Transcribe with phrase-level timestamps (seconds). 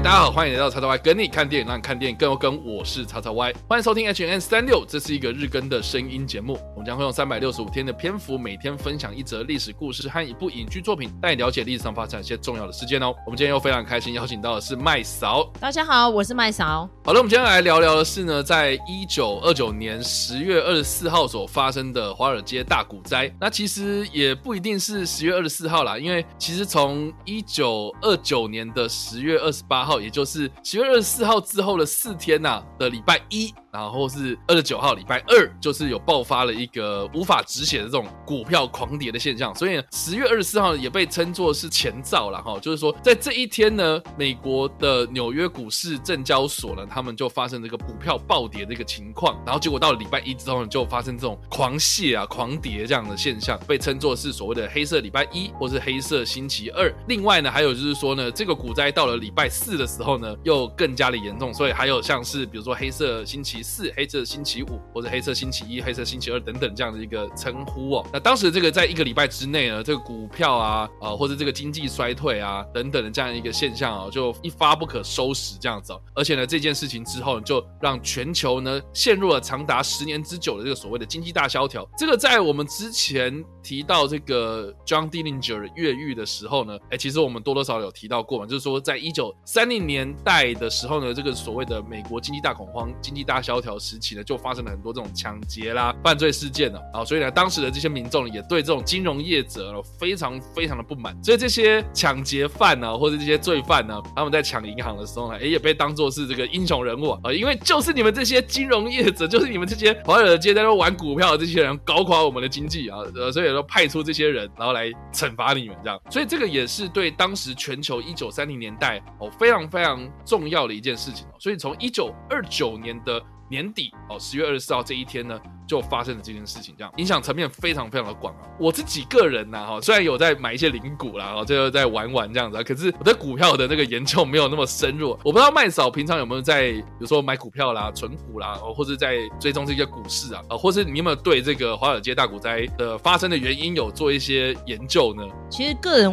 [0.00, 2.64] 大家好，欢迎来到叉叉 Y，跟你看电影，让你看电影更有梗。
[2.64, 6.56] 我是叉叉 Y，欢迎收听 HN 三六这是一个日更的声音节目。
[6.88, 13.14] 将会用三百六十五天的篇幅，每天分享一则历史故事和一部影剧作品，带你了解历史上发生一些重要的事件哦。
[13.26, 15.52] 我们今天又非常开心，邀请到的是麦嫂。
[15.60, 16.88] 大家好，我是麦嫂。
[17.04, 23.30] 好了，我们今天来聊聊的是呢，在一九二九年十月二十四号所发生的华尔街大股灾。
[23.38, 36.77] 那其实也不一定是十月二十四号啦，因为其实从一九二九年的十月二十八号，也就是十月二十四号之后的四天呐、的礼拜一，然后是二十九号礼拜二，就是有爆发了一个
[37.14, 56.92] 无法止血的这种股票狂跌的现象，所以十月二十四号也被称作是前兆了哈，就是说在这一天呢，美国的纽约股市证交所呢，他们就发生这个股票暴跌的一个情况，然后结果到了礼拜一之后呢，就发生这种狂泻啊、狂跌这样的现象，被称作是所谓的黑色礼拜一或是黑色星期二。
[57.08, 68.06] 另外呢，还有就是说呢，这个股灾到了礼拜四的时候呢，又更加的严重，所以还有像是比如说黑色星期四、黑色星期五或者黑色星期一、黑色星期二等等这样的一个称呼哦。
[68.12, 76.00] 那当时这个在一个礼拜之内呢，这个股票啊啊、呃、或者这个经济衰退啊等等的这样一个现象啊，就一发不可收拾这样子哦。
[76.14, 81.88] 而且呢，这件事情之后就让全球呢陷入了长达十年之久的这个所谓的经济大萧条。
[81.96, 128.40] 这个在我们之前提到这个 John Dillinger 越狱的时候呢，哎，其实我们多多少少有提到过嘛，就是说在一九三零年代的时候呢，这个所谓的美国经济大恐慌、经济大萧条时期呢，就发生了很多这种抢劫啦、犯罪事件了啊，所以呢，当时的这些民众也对这种金融业者非常非常的不满，所以这些抢劫犯呢，或者这些罪犯呢，他们在抢银行的时候呢，哎，也被当作是这个英雄人物啊，因为就是你们这些金融业者，就是你们这些华尔街在那玩股票的这些人，搞垮我们的经济啊，呃，所以说派出这些人，然后来惩罚你们这样，所以这个也是对当时全球一九三零年代哦非常非常重要的一件事情哦，所以从一九二九年的年底哦，十月二十四号这一天呢，就发生了这件事情，这样影响层面非常非常的广啊。
[128.58, 135.10] 我自己个人呢，哈，虽然有在买一些零股啦，哈，就在玩玩这样子啊，可是我对股票的那个研究没有那么深入。
[135.24, 145.22] 我不知道麦嫂平常有没有在，比如说买股票啦、存股啦，哦或者在追踪这些股市啊，啊，或是你有没有对这个华尔街大股灾的发生的原因有做一些研究呢？
[145.50, 146.08] 其实个人。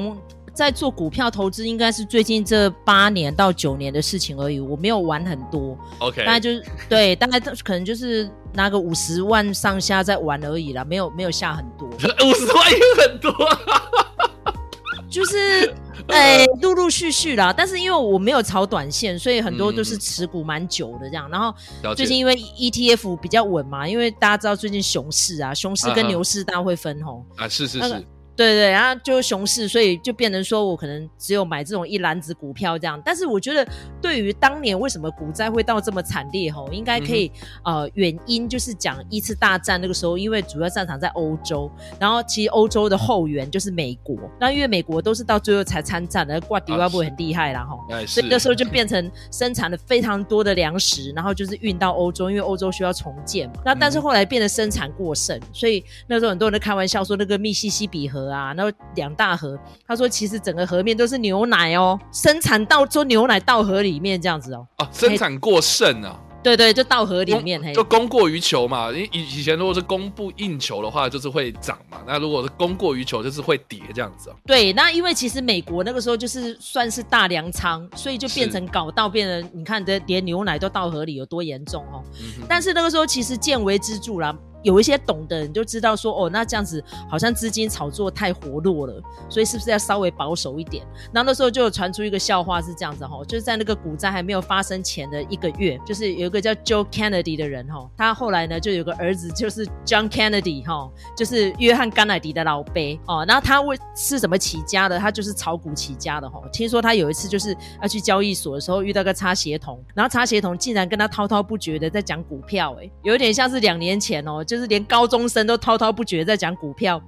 [0.56, 4.60] 在做股票投资，应该是最近这八年到九年的事情而已。
[4.60, 11.88] 我没有玩很多，OK，大概就是对，大概可能就是拿个五十万上下在玩而已啦，没有没有下很多。
[12.26, 13.60] 五十万也很多，啊
[15.10, 15.74] 就是
[16.08, 17.54] 哎，陆陆续续啦。
[17.56, 21.30] 但是因为我没有炒短线，所以很多都是持股蛮久的这样。
[21.30, 21.54] 然后
[21.96, 27.80] 最近因为 ETF 比较稳嘛，因为大家知道最近熊市啊，熊市跟牛市大家会分红啊，是是是。
[27.80, 28.04] 那个
[28.35, 33.01] 对对，然后就熊市，所以就变成说我可能只有买这种一篮子股票这样。
[33.06, 33.66] 但是我觉得，
[34.01, 37.31] 对于当年为什么股灾会到这么惨烈吼，应该可以、
[37.63, 53.53] 嗯、呃原因就是讲一次大战那个时候，因为主要战场在欧洲，然后其实欧洲的后援就是美国，那因为美国都是到最后才参战的，挂迪瓦布很厉害啦吼，所以那时候就变成生产了非常多的粮食，然后就是运到欧洲，因为欧洲需要重建嘛。
[53.63, 58.25] 那但是后来变得生产过剩，所以那时候很多人都开玩笑说那个密西西比河。
[58.30, 68.91] 啊，然后两大河，他说其实整个河面都是牛奶哦，生产到做牛奶到河里面这样子哦，啊，生产过剩啊，对对，就到河里面，就供过于求嘛。
[68.91, 71.97] 因以以前如果是供不应求的话，就是会涨嘛。
[72.06, 74.35] 那如果是供过于求，就是会跌这样子哦。
[74.46, 82.03] 对，那因为其实美国那个时候就是算是大粮仓，所以就变成搞到变成你看的连牛奶都到河里有多严重哦。
[82.19, 84.38] 嗯、但是那个时候其实见微知著啦。
[84.66, 90.84] 有一些懂的人就知道说，哦，那这样子好像资金炒作太活络了，所以是不是要稍微保守一点？
[91.14, 104.97] 然后那时候就有传出一个笑话是这样子哈，就是在那个股灾还没有发生前的一个月，就是有一个叫 Joe Kennedy 的人哈，他后来呢就有个儿子就是 John Kennedy 哈，就是约翰甘乃迪的老辈哦，然后他为是怎么起家的？
[104.97, 106.41] 他就是炒股起家的哈。
[106.52, 114.54] 听说他有一次就是要去交易所的时候遇到个擦鞋童，然后擦鞋童竟然跟他滔滔不绝的在讲股票，哎，有点像是两年前哦，就。
[114.55, 117.02] 就是连高中生都滔滔不绝在讲股票，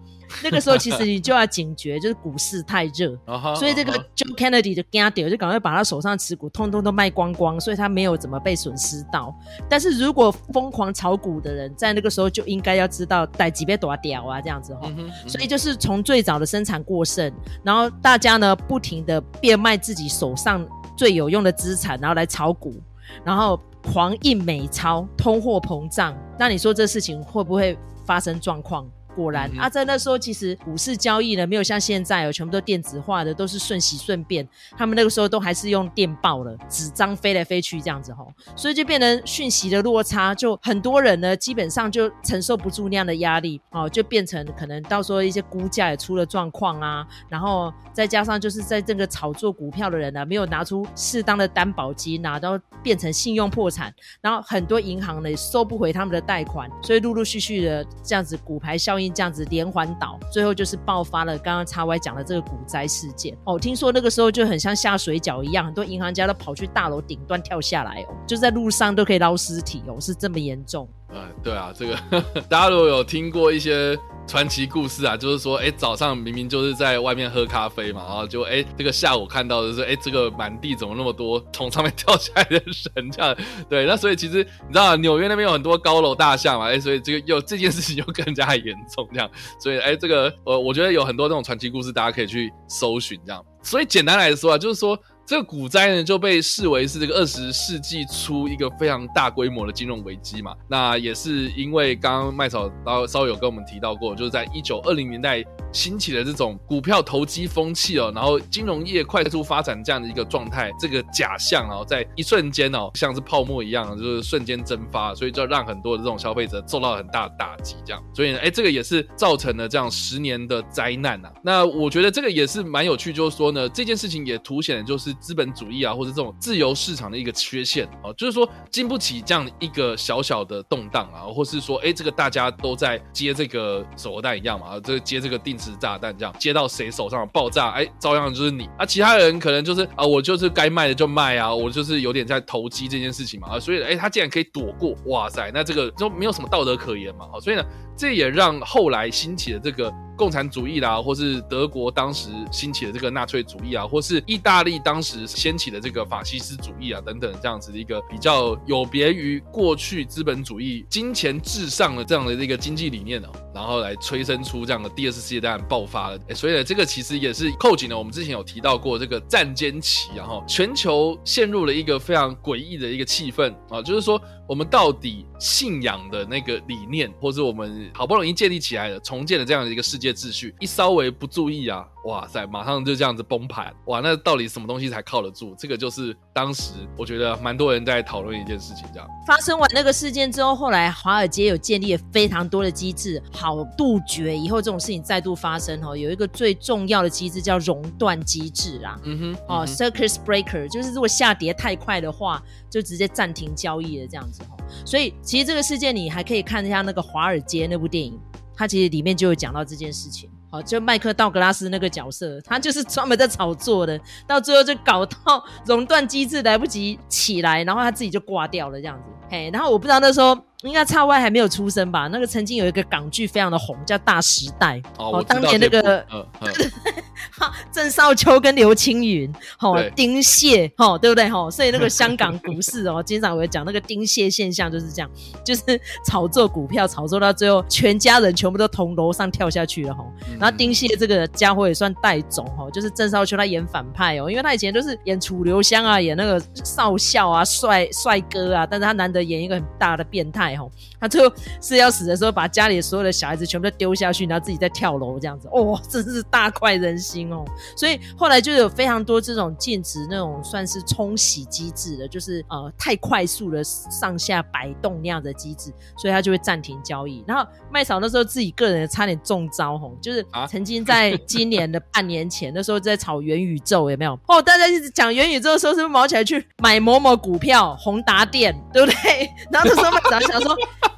[0.44, 3.17] 那个时候其实你就要警觉，就是股市太热，
[3.55, 9.33] 所以这个 John Kennedy 就惊掉，就赶快把他手上持股通通都卖光光，所以他没有怎么被损失到。
[9.69, 14.91] 但是如果疯狂炒股的人在那个时候就应该要知道逮几杯多屌啊这样子哈，
[15.25, 17.31] 所以就是从最早的生产过剩，
[17.63, 20.67] 然后大家呢不停的变卖自己手上
[20.97, 22.75] 最有用的资产，然后来炒股，
[23.23, 23.57] 然后。
[23.92, 27.75] 狂印美钞，通货膨胀，那你说这事情会不会
[28.06, 28.86] 发生状况？
[29.18, 34.48] 果然、嗯、啊，在那时候其实股市交易呢，没有像现在哦，全部都电子化的，都是瞬息瞬变。
[34.78, 63.57] 他们那个时候都还是用电报了，纸张飞来飞去这样子吼，所以就变成讯息的落差，就很多人呢，基本上就承受不住那样的压力哦，就变成可能到时候一些估价也出了状况啊，然后再加上就是在这个炒作股票的人呢，没有拿出适当的担保金啊，然后变成信用破产，然后很多银行呢也收不回他们的贷款，所以陆陆续续的这样子股牌效应这样子连环倒，最后就是爆发了刚刚 XY 讲的这个股灾事件哦。
[63.59, 70.88] 听说那个时候就很像下水饺一样，很多银行家都跑去大楼顶端跳下来哦，就在路上都可以捞尸体哦，是这么严重。
[71.09, 71.95] 嗯，对啊，这个
[72.50, 73.98] 大家如果有听过一些。
[74.27, 82.62] 传奇故事啊，就是说，哎，早上明明就是在外面喝咖啡嘛，然后就，哎，这个下午看到的是，哎，这个满地怎么那么多从上面跳下来的
[82.95, 83.09] 人？
[83.09, 83.35] 这样，
[83.69, 93.41] 对，那所以其实你知道，纽约那边有很多高楼大厦嘛，哎，所以这个又这件事情又更加严重，这样，所以，哎，这个，呃，我觉得有很多这种传奇故事，大家可以去搜寻，这样。
[93.63, 95.00] 所以简单来说啊，就是说。
[95.27, 100.56] 这个股灾呢，就被视为是这个二十世纪初一个非常大规模的金融危机嘛。
[100.69, 102.71] 那也是因为刚刚麦草
[103.06, 105.44] 稍微有跟我们提到过，就是在一九二零年代
[105.74, 117.75] 兴起的这种股票投机风气哦，然后金融业快速发展这样的一个状态，这个假象哦，在一瞬间哦，像是泡沫一样，就是瞬间蒸发，所以就让很多的这种消费者受到很大的打击。
[117.83, 121.30] 这样，所以呢，哎，这个也是造成了这样十年的灾难呐。
[121.44, 125.13] 那我觉得这个也是蛮有趣，就是说呢，这件事情也凸显的就是。
[125.19, 138.69] 资本主义啊，或者这种自由市场的一个缺陷啊，就是说经不起这样一个小小的动荡啊，或是说，哎，这个大家都在接这个手榴弹一样嘛，这接这个定时炸弹这样，接到谁手上爆炸，哎，照样就是你。
[138.78, 147.64] 啊，其他人可能就是啊，我就是该卖的就卖啊，我就是有点在投机这件事情嘛，啊，所以哎，他竟然可以躲过，哇塞，那这个就没有什么道德可言嘛，啊所以呢，
[147.97, 149.91] 这也让后来兴起的这个。
[150.17, 166.19] 共产主义啦，或是德国当时兴起的这个纳粹主义啊，或是意大利当时掀起的这个法西斯主义啊，等等这样子的一个比较有别于过去资本主义金钱至上的这样的一个经济理念呢、啊，然后来催生出这样的第二次世界大战爆发了。
[166.33, 174.19] 所以呢，这个其实也是扣紧了我们之前有提到过这个战间期，然后全球陷入了一个非常诡异的一个气氛啊，就是说。
[174.47, 185.53] 我们到底信仰的那个理念，或是我们好不容易建立起来的、重建的这样的一个世界秩序，一稍微不注意啊，哇塞，马上就这样子崩盘，哇，那到底什么东西才靠得住？
[185.57, 189.07] 这个就是当时我觉得蛮多人在讨论一件事情，这样。
[189.27, 195.83] 发生完那个事件之后，后来华尔街有建立了非常多的机制，好杜绝以后这种事情再度发生。
[195.83, 198.97] 哦，有一个最重要的机制叫熔断机制啦。
[199.03, 204.37] 嗯哼，哦，circuit breaker，就是如果下跌太快的话，就直接暂停交易了这样子。
[204.86, 208.19] 所以其实这个事件你还可以看一下那个《华尔街》那部电影，
[208.56, 210.30] 它其实里面就有讲到这件事情。
[210.50, 219.10] 好，就麦克道格拉斯那个角色，他就是专门在炒作的，到最后就搞到熔断机制来不及起来，然后他自己就挂掉了这样子。
[219.30, 220.38] 嘿，然后我不知道那时候。
[220.63, 222.07] 应该差外还没有出生吧？
[222.07, 226.04] 那个曾经有一个港剧非常的红，叫《大时代》哦，当年那个
[227.31, 231.30] 哈郑少秋跟刘青云，哦，丁蟹，哦，对不对？
[231.30, 235.09] 哈，所以那个香港股市 哦，经常会讲那个丁蟹现象就是这样，
[235.45, 240.04] 就是炒作股票，炒作到最后，全家人全部都从楼上跳下去了哈。
[240.40, 250.46] 然后丁蟹这个家伙也算带种哈，就是郑少秋他演反派哦，因为他以前都是演楚留香啊，演那个少校啊，帅帅哥啊，但是他难得演一个很大的变态。
[250.59, 250.61] ข
[250.96, 257.45] อ他最后是要死的时候，把家里所有的小孩子全部都丢下去，然后自己再跳楼这样子，哦，真是大快人心哦！
[257.75, 267.23] 所以后来就有非常多这种禁止那种算是冲洗机制的，就是呃太快速的上下摆动那样的机制，所以他就会暂停交易。
[267.27, 274.18] 然后麦嫂那时候自己个人差点中招吼，就是曾经在今年的半年前， 那时候在炒元宇宙有没有？
[274.27, 279.30] 哦，大家一直讲元宇宙的时候，是不是毛起来去买某某股票，宏达电，对不对？
[279.51, 280.37] 然后那时候麦嫂想。
[280.47, 280.56] 说，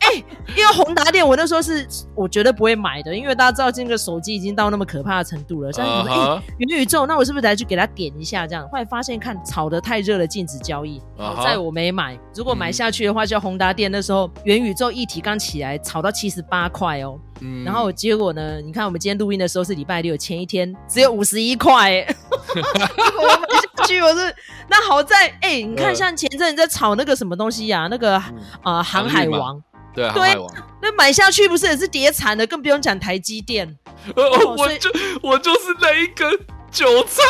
[0.09, 0.25] 哎、欸，
[0.55, 5.71] 因为宏达电，我那时候是我绝对不会买的，因为大家知道这个手机已经到那么可怕的程度了。
[5.71, 6.35] 像什么，哎、uh -huh.
[6.35, 8.47] 欸，元宇宙，那我是不是得去给他点一下？
[8.47, 11.01] 这样，后来发现看炒得太热了，禁止交易。
[11.17, 17.19] 好在我没买，如果买下去的话，叫宏达电那时候元宇宙议题刚起来，炒到七十八块哦。
[17.41, 18.59] 嗯，然后结果呢？
[18.59, 22.05] 你看我们今天录音的时候是礼拜六，前一天只有五十一块。
[22.51, 23.47] 我买
[23.77, 24.35] 下去，我是
[24.67, 27.87] 那好在哎、欸，你看像前阵子在炒那个什么东西呀、啊？
[27.89, 28.21] 那个
[28.61, 29.61] 啊、航海王，
[29.93, 30.35] 对啊，对，
[30.81, 32.45] 那买下去不是也是跌惨的？
[32.47, 33.77] 更不用讲台积电。
[34.15, 34.89] 呃、哦，我就
[35.21, 36.31] 我就是那一根
[36.71, 37.23] 韭菜。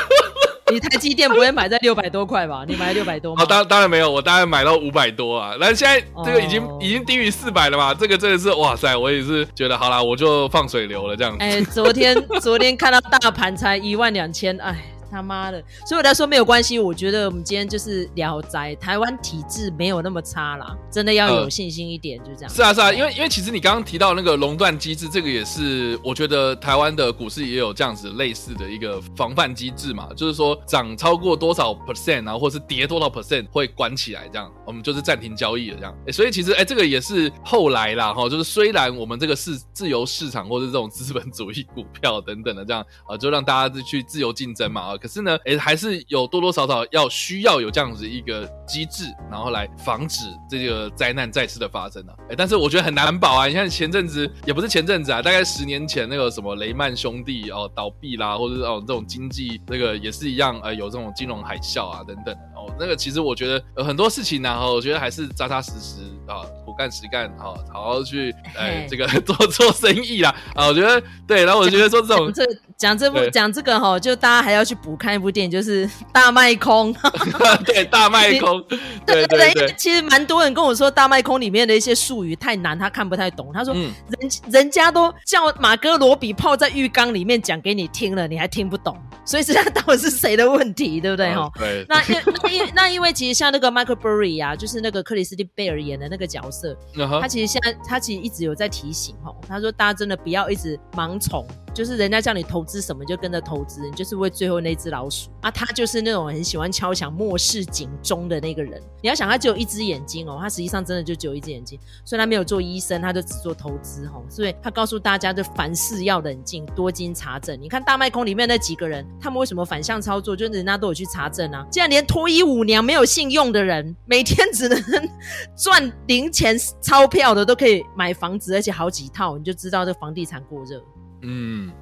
[0.72, 2.64] 你台积电不会买在六百多块吧？
[2.66, 3.42] 你买六百多吗？
[3.42, 5.54] 哦，当当然没有，我大概买到五百多啊。
[5.60, 7.94] 那现在这个已经、哦、已经低于四百了嘛？
[7.94, 8.96] 这个真的是哇塞！
[8.96, 11.38] 我也是觉得好啦，我就放水流了这样子。
[11.40, 14.76] 哎，昨天昨天看到大盘才一万两千，哎。
[15.16, 15.62] 他妈的！
[15.86, 16.78] 所以我来说没有关系。
[16.78, 22.50] 我觉得我们今天就是聊斋，台湾体制没有那么差啦，真的要有信心一点，呃、就这样。
[22.50, 35.96] 是啊，是啊，因为因为其实你刚刚提到那个垄断机制，这个也是我觉得台湾的股市也有这样子类似的一个防范机制嘛，就是说涨超过多少 percent 然后，或是跌多少 percent 会关起来，这样我们就是暂停交易了这样。
[36.06, 44.96] 欸、所以其实哎、欸，这个也是后来啦哈，就是虽然我们这个是自由市场或是这种资本主义股票等等的这样啊，就让大家去自由竞争嘛啊。
[45.06, 52.14] 可是呢，哎，还是有多多少少要需要有这样子一个机制，然后来防止这个灾难再次的发生啊。
[52.28, 53.46] 哎，但是我觉得很难保啊。
[53.46, 62.66] 你看前阵子也不是前阵子啊，大概十年前那个什么雷曼兄弟哦倒闭啦，或者是哦这种经济那个也是一样，呃，有这种金融海啸啊等等哦。
[62.80, 70.66] 那个其实我觉得呃很多事情呢，哈，我觉得还是扎扎实实啊，苦干实干，啊好好去哎这个做做生意啦啊。
[70.66, 72.32] 我觉得对，然后我觉得说这种。
[72.76, 76.94] 讲这部讲这个哈，就大家还要去补看一部电影，就是大卖空。
[77.64, 78.62] 对，大卖空。
[79.06, 83.50] 对对对，其实蛮多人跟我说，大卖空里面的一些术语太难，他看不太懂。
[83.54, 91.50] 他说，人人家都叫马哥罗比泡在浴缸里面讲给你听了，你还听不懂，所以这到底是谁的问题，对不对哈？
[91.56, 91.86] 对。
[91.88, 96.76] 那因那因那因为其实像那个 Michael Burry 啊，就是那个克里斯汀贝尔演的那个角色，
[97.22, 101.46] 他其实现在他其实一直有在提醒哈，他说大家真的不要一直盲从。
[101.76, 105.50] 就是人家叫你投资什么就跟着投资，你就是为最后那只老鼠啊！
[105.50, 108.80] 他就是那种很喜欢敲响末世警钟的那个人。
[109.02, 111.78] 你要想，他只有一只眼睛哦，他实际上真的就只有一只眼睛。
[112.02, 114.24] 所以他没有做医生，他就只做投资哦。
[114.26, 117.60] 所以他告诉大家，就凡事要冷静，多经查证。
[117.60, 120.34] 你看大卖空里面那几个人，他们为什么反向操作？
[120.34, 121.66] 就是人家都有去查证啊。
[121.70, 124.82] 竟然连脱衣舞娘没有信用的人，每天只能
[125.54, 130.82] 赚零钱钞票的都可以买房子，而且好几套，你就知道这房地产过热。
[131.22, 131.72] 嗯，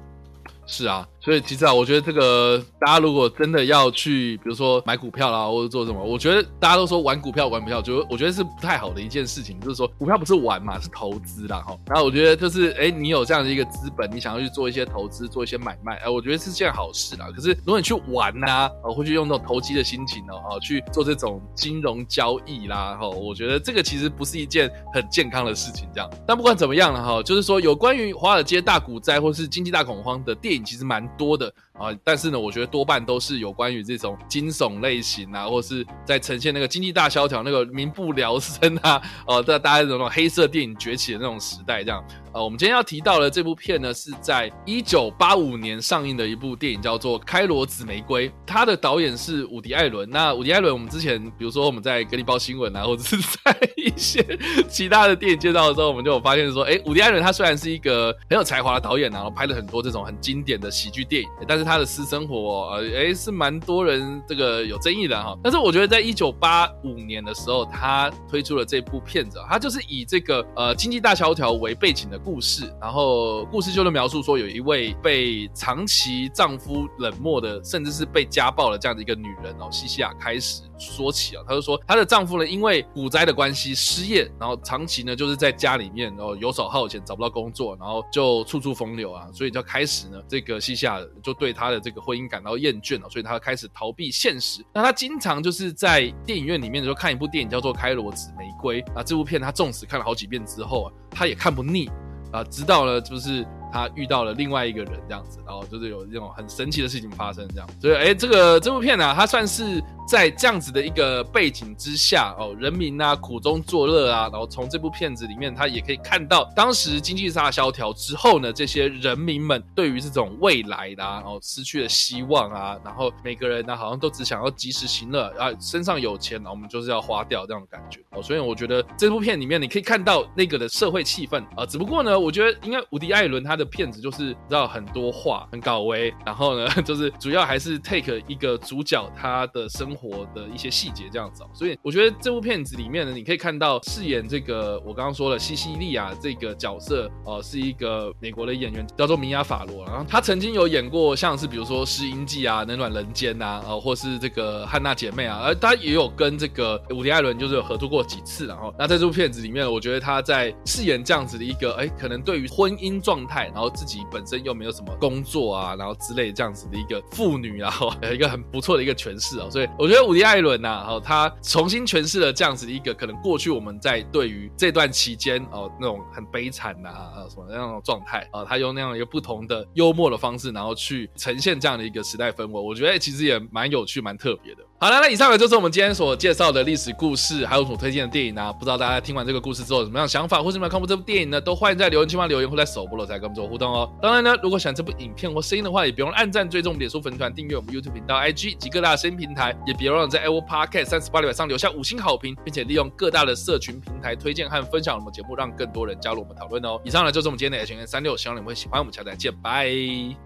[0.65, 1.07] 是啊。
[1.21, 9.59] 所以其实啊，我觉得这个大家如果真的要去，比如说买股票啦，或者做什么，我觉得大家都说玩股票玩股票，就我觉得是不太好的一件事情。
[9.59, 11.75] 就是说股票不是玩嘛，是投资啦哈。
[11.87, 17.25] 然后我觉得就是，哎，你有这样的一个资本，你想要去做一些投资，做一些买卖，哎，我觉得是件好事啦。
[17.35, 25.89] 可是如果你去玩呐，啊，会去用那种投机的心情哦，啊，去做这种金融交易啦，哈，我觉得这个其实不是一件很健康的事情。
[25.91, 42.03] 这样，但不管怎么样了哈，就是说有关于华尔街大股灾或是经济大恐慌的电其实蛮多的啊，但是呢，我觉得多半都是有关于这种惊悚类型啊，或是在呈现那个经济大萧条、那个民不聊生啊，哦、在大家那种黑色电影崛起的那种时代这样。
[42.35, 48.29] 呃，我们今天要提到的这部片呢，是在一九八五年上映的一部电影，叫做《开罗紫玫瑰》。
[48.45, 50.09] 它的导演是伍迪·艾伦。
[50.09, 54.21] 那伍迪·艾伦，我们之前比如说我们在《格力报新闻》啊，或者是 在一些
[54.67, 65.33] 其他的电影介绍的时候，我们就有发现说，哎，伍迪·艾伦他虽然是一个很有才华的导演，然后拍了很多这种很经典的喜剧电影，但是他的私生活，呃，哎，是蛮多人这个有争议的哈。
[65.41, 72.19] 但是我觉得在一九八五年的时候，他推出了这部片子，他就是以这个呃经济大萧条为背景的。
[72.25, 94.65] 故事，然后故事就是描述说，有一位被长期丈夫冷漠的，甚至是被家暴的这样的一个女人哦，西西亚开始说起啊，她就说她的丈夫呢，因为股灾的关系失业，然后长期呢就是在家里面，然后游手好闲，找不到工作，然后就处处风流啊，所以就开始呢，这个西西亚就对她的这个婚姻感到厌倦了，所以她开始逃避现实。
[94.73, 101.87] 那她经常就是在电影院里面的时候看一部电影叫做《开罗紫玫瑰》啊，这部片她纵使看了好几遍之后啊，她也看不腻。
[102.35, 109.83] 啊，知道了，就是他遇到了另外一个人这样子，然后就是有这种很神奇的事情发生这样，所以哎，这个这部片呢、它算是。
[110.07, 141.43] 在这样子的一个背景之下，哦，人民啊苦中作乐啊，然后从这部片子里面，他也可以看到当时经济大萧条之后呢，这些人民们对于这种未来的啊，然后失去了希望啊，然后每个人呢好像都只想要及时行乐啊，身上有钱，我们就是要花掉这种感觉哦，所以我觉得这部片里面你可以看到那个的社会气氛啊，只不过呢，我觉得应该伍迪·艾伦他的片子就是知道很多话很搞威，然后呢 就是主要还是 take 一个主角他的生活的一些细节这样子。
[141.53, 184.63] 所以我觉得这部片子里面呢，你可以看到饰演这个我刚刚说了西西莉亚这个角色、呃，是一个美国的演员叫做米娅法罗，然后他曾经有演过像是比如说《失音记》啊，《冷暖人间》呐，呃，或是这个《汉娜姐妹》啊，而他也有跟这个伍迪·艾伦就是有合作过几次，然后那在这部片子里面，我觉得他在饰演这样子的一个哎，可能对于婚姻状态，然后自己本身又没有什么工作啊，然后之类这样子的一个妇女，然 后有一个很不错的一个诠释啊，所以我觉得伍迪·艾伦呐，然后他重新诠释了这样子的一个可能过去我们在对于这段期间哦那种很悲惨呐啊什么那种状态啊，他用那样一个不同的幽默的方式，然后去呈现这样的一个时代氛围，我觉得其实也蛮有趣、蛮特别的。
[184.85, 191.41] 好了，那以上呢就是我们今天所介绍的历史故事，还有所推荐的电影呢、不知道大家听完这个故事之后有什么样的想法，或是有没有看过这部电影呢？
[191.41, 193.91] 都欢迎在留言区留言，或在首播了才跟我们做互动哦。
[193.99, 206.79] 当然呢，如果喜欢这部影片或声音的话，也别忘了按赞、追踪我们脸书粉团、订阅我们 YouTube 频道、IG 及各大声音平台，也别忘了在 Apple Podcast 三十八里上留下五星好评，并且利用各大的社群平台推荐和分享我们节目，让更多人加入我们讨论哦。
[206.83, 208.79] 以上呢就是我们今天的 H N 三六，希望你们会喜欢。
[208.79, 209.67] 我们下次再见，拜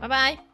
[0.02, 0.49] 拜拜。